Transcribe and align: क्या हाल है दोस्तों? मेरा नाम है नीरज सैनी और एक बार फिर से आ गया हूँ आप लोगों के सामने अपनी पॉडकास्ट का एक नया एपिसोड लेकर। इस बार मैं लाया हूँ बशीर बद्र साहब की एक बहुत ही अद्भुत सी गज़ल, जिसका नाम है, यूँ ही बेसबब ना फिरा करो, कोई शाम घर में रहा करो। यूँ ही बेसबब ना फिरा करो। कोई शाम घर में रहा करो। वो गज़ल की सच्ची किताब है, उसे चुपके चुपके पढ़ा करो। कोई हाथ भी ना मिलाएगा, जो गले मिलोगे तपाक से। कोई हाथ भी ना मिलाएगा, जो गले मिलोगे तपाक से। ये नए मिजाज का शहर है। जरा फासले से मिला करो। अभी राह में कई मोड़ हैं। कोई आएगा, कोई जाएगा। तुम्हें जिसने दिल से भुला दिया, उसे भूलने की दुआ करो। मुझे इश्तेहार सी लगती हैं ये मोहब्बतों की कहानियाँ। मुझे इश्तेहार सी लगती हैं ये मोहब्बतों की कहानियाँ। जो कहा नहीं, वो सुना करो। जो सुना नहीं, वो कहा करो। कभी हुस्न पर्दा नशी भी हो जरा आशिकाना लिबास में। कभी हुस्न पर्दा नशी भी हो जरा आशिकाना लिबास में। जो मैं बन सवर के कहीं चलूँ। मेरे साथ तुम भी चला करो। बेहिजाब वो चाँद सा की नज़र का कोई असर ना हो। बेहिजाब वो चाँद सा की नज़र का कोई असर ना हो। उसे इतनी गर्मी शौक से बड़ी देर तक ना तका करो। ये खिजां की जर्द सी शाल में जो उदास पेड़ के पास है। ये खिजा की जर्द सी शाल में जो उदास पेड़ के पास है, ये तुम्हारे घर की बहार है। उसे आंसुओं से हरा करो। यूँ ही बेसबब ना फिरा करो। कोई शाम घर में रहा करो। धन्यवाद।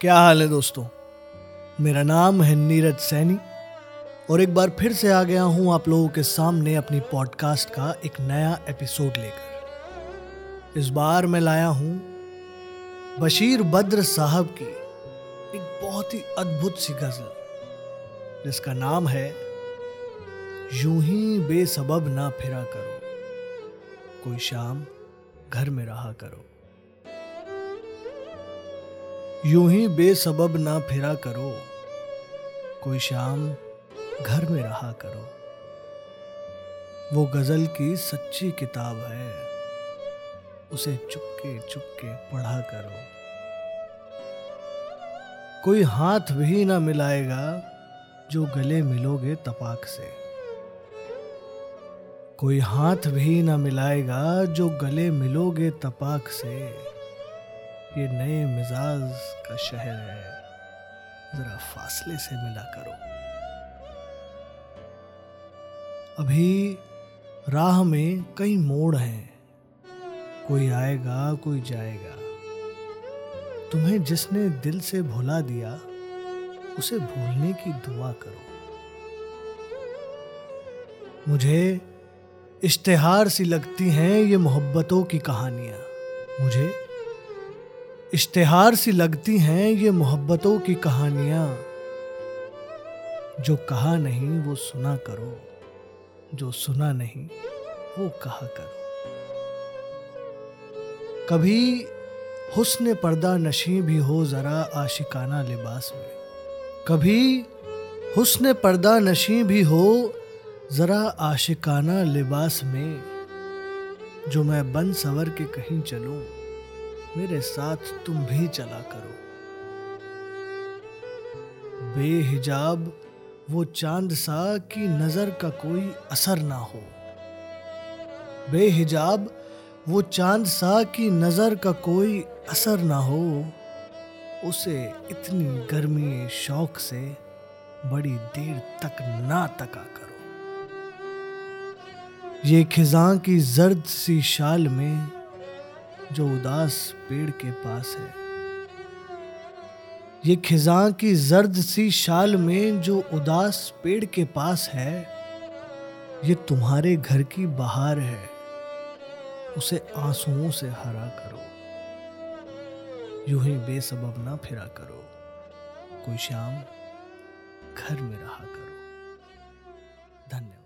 क्या 0.00 0.14
हाल 0.14 0.42
है 0.42 0.48
दोस्तों? 0.48 0.84
मेरा 1.80 2.02
नाम 2.02 2.42
है 2.42 2.54
नीरज 2.54 2.96
सैनी 2.96 3.36
और 4.30 4.40
एक 4.40 4.54
बार 4.54 4.70
फिर 4.70 4.92
से 4.92 5.10
आ 5.12 5.22
गया 5.22 5.42
हूँ 5.42 5.72
आप 5.74 5.88
लोगों 5.88 6.08
के 6.08 6.22
सामने 6.22 6.74
अपनी 6.74 7.00
पॉडकास्ट 7.00 7.70
का 7.70 7.90
एक 8.04 8.20
नया 8.20 8.52
एपिसोड 8.68 9.16
लेकर। 9.16 10.78
इस 10.80 10.88
बार 10.88 11.26
मैं 11.26 11.40
लाया 11.40 11.66
हूँ 11.66 11.90
बशीर 13.20 13.62
बद्र 13.62 14.02
साहब 14.02 14.54
की 14.58 14.64
एक 14.64 15.80
बहुत 15.82 16.14
ही 16.14 16.20
अद्भुत 16.38 16.78
सी 16.78 16.92
गज़ल, 16.92 17.30
जिसका 18.44 18.72
नाम 18.74 19.08
है, 19.08 19.26
यूँ 20.74 21.02
ही 21.02 21.38
बेसबब 21.38 22.08
ना 22.08 22.28
फिरा 22.30 22.62
करो, 22.74 23.00
कोई 24.24 24.38
शाम 24.38 24.84
घर 25.52 25.70
में 25.70 25.84
रहा 25.86 26.12
करो। 26.12 26.44
यूँ 29.46 29.70
ही 29.70 29.88
बेसबब 29.88 30.56
ना 30.56 30.80
फिरा 30.80 31.14
करो। 31.14 31.52
कोई 32.82 32.98
शाम 32.98 33.54
घर 34.26 34.46
में 34.46 34.62
रहा 34.62 34.92
करो। 34.92 35.28
वो 37.12 37.24
गज़ल 37.26 37.66
की 37.66 37.96
सच्ची 37.96 38.50
किताब 38.50 38.96
है, 38.96 39.32
उसे 40.72 40.96
चुपके 40.96 41.58
चुपके 41.58 42.08
पढ़ा 42.08 42.60
करो। 42.60 42.90
कोई 45.64 45.82
हाथ 45.82 46.20
भी 46.20 46.64
ना 46.64 46.78
मिलाएगा, 46.78 47.62
जो 48.30 48.44
गले 48.44 48.82
मिलोगे 48.82 49.34
तपाक 49.34 49.84
से। 49.84 50.08
कोई 52.38 52.58
हाथ 52.58 52.96
भी 52.96 53.42
ना 53.42 53.56
मिलाएगा, 53.56 54.44
जो 54.44 54.68
गले 54.68 55.10
मिलोगे 55.10 55.70
तपाक 55.70 56.28
से। 56.28 56.97
ये 57.98 58.08
नए 58.08 58.44
मिजाज 58.44 59.12
का 59.48 59.56
शहर 59.56 59.94
है। 59.94 60.42
जरा 61.34 61.56
फासले 61.56 62.16
से 62.16 62.36
मिला 62.36 62.62
करो। 62.62 62.92
अभी 66.24 66.78
राह 67.48 67.82
में 67.82 68.24
कई 68.38 68.56
मोड़ 68.56 68.96
हैं। 68.96 69.38
कोई 70.48 70.70
आएगा, 70.70 71.34
कोई 71.34 71.60
जाएगा। 71.60 72.14
तुम्हें 73.72 74.04
जिसने 74.04 74.48
दिल 74.48 74.80
से 74.80 75.02
भुला 75.02 75.40
दिया, 75.40 75.80
उसे 76.78 76.98
भूलने 76.98 77.52
की 77.52 77.72
दुआ 77.72 78.12
करो। 78.12 78.48
मुझे 81.28 81.80
इश्तेहार 82.62 83.28
सी 83.28 83.44
लगती 83.44 83.90
हैं 83.90 84.12
ये 84.12 84.36
मोहब्बतों 84.36 85.04
की 85.04 85.18
कहानियाँ। 85.18 85.78
मुझे 86.44 86.87
इश्तेहार 88.14 88.74
सी 88.74 88.92
लगती 88.92 89.38
हैं 89.38 89.70
ये 89.70 89.90
मोहब्बतों 89.90 90.60
की 90.60 90.74
कहानियाँ। 90.74 91.58
जो 93.40 93.56
कहा 93.56 93.96
नहीं, 93.96 94.28
वो 94.28 94.54
सुना 94.54 94.96
करो। 94.96 95.40
जो 96.34 96.50
सुना 96.50 96.92
नहीं, 96.92 97.26
वो 97.98 98.08
कहा 98.08 98.46
करो। 98.46 98.70
कभी 101.28 101.86
हुस्न 102.56 102.94
पर्दा 102.94 103.36
नशी 103.36 103.82
भी 103.82 103.96
हो 103.96 104.24
जरा 104.24 104.70
आशिकाना 104.74 105.42
लिबास 105.42 105.92
में। 105.96 106.10
कभी 106.88 107.46
हुस्न 108.16 108.52
पर्दा 108.52 108.98
नशी 108.98 109.42
भी 109.42 109.62
हो 109.62 110.14
जरा 110.72 111.00
आशिकाना 111.20 112.02
लिबास 112.02 112.60
में। 112.64 113.02
जो 114.28 114.44
मैं 114.44 114.72
बन 114.72 114.92
सवर 114.92 115.28
के 115.28 115.44
कहीं 115.44 115.82
चलूँ। 115.82 116.37
मेरे 117.16 117.40
साथ 117.40 117.76
तुम 118.06 118.16
भी 118.24 118.48
चला 118.48 118.80
करो। 118.92 119.16
बेहिजाब 121.94 122.92
वो 123.50 123.64
चाँद 123.64 124.12
सा 124.12 124.58
की 124.58 124.88
नज़र 124.88 125.30
का 125.30 125.48
कोई 125.48 125.94
असर 126.10 126.38
ना 126.38 126.56
हो। 126.56 126.80
बेहिजाब 128.50 129.30
वो 129.88 130.02
चाँद 130.02 130.46
सा 130.46 130.82
की 130.82 131.10
नज़र 131.10 131.54
का 131.54 131.72
कोई 131.72 132.20
असर 132.50 132.78
ना 132.78 132.96
हो। 132.96 133.44
उसे 134.44 134.78
इतनी 135.10 135.66
गर्मी 135.66 136.28
शौक 136.28 136.78
से 136.78 137.00
बड़ी 137.86 138.16
देर 138.36 138.56
तक 138.82 138.96
ना 139.28 139.46
तका 139.46 139.84
करो। 139.96 140.16
ये 142.44 142.64
खिजां 142.64 143.18
की 143.18 143.38
जर्द 143.38 143.82
सी 143.82 144.22
शाल 144.22 144.68
में 144.68 145.17
जो 146.12 146.28
उदास 146.28 146.94
पेड़ 147.08 147.30
के 147.30 147.50
पास 147.50 147.96
है। 147.98 148.14
ये 150.26 150.36
खिजा 150.36 150.90
की 150.90 151.14
जर्द 151.14 151.54
सी 151.54 151.90
शाल 151.90 152.36
में 152.36 152.80
जो 152.80 153.02
उदास 153.12 153.74
पेड़ 153.84 154.04
के 154.04 154.24
पास 154.24 154.68
है, 154.68 155.08
ये 156.24 156.34
तुम्हारे 156.34 156.96
घर 156.96 157.22
की 157.22 157.46
बहार 157.46 157.98
है। 157.98 158.30
उसे 159.56 159.86
आंसुओं 159.96 160.50
से 160.50 160.68
हरा 160.68 161.06
करो। 161.06 161.38
यूँ 163.28 163.44
ही 163.44 163.52
बेसबब 163.52 164.24
ना 164.24 164.36
फिरा 164.36 164.64
करो। 164.64 165.04
कोई 166.06 166.16
शाम 166.16 166.62
घर 167.74 168.00
में 168.00 168.18
रहा 168.18 168.44
करो। 168.44 168.68
धन्यवाद। 170.30 170.57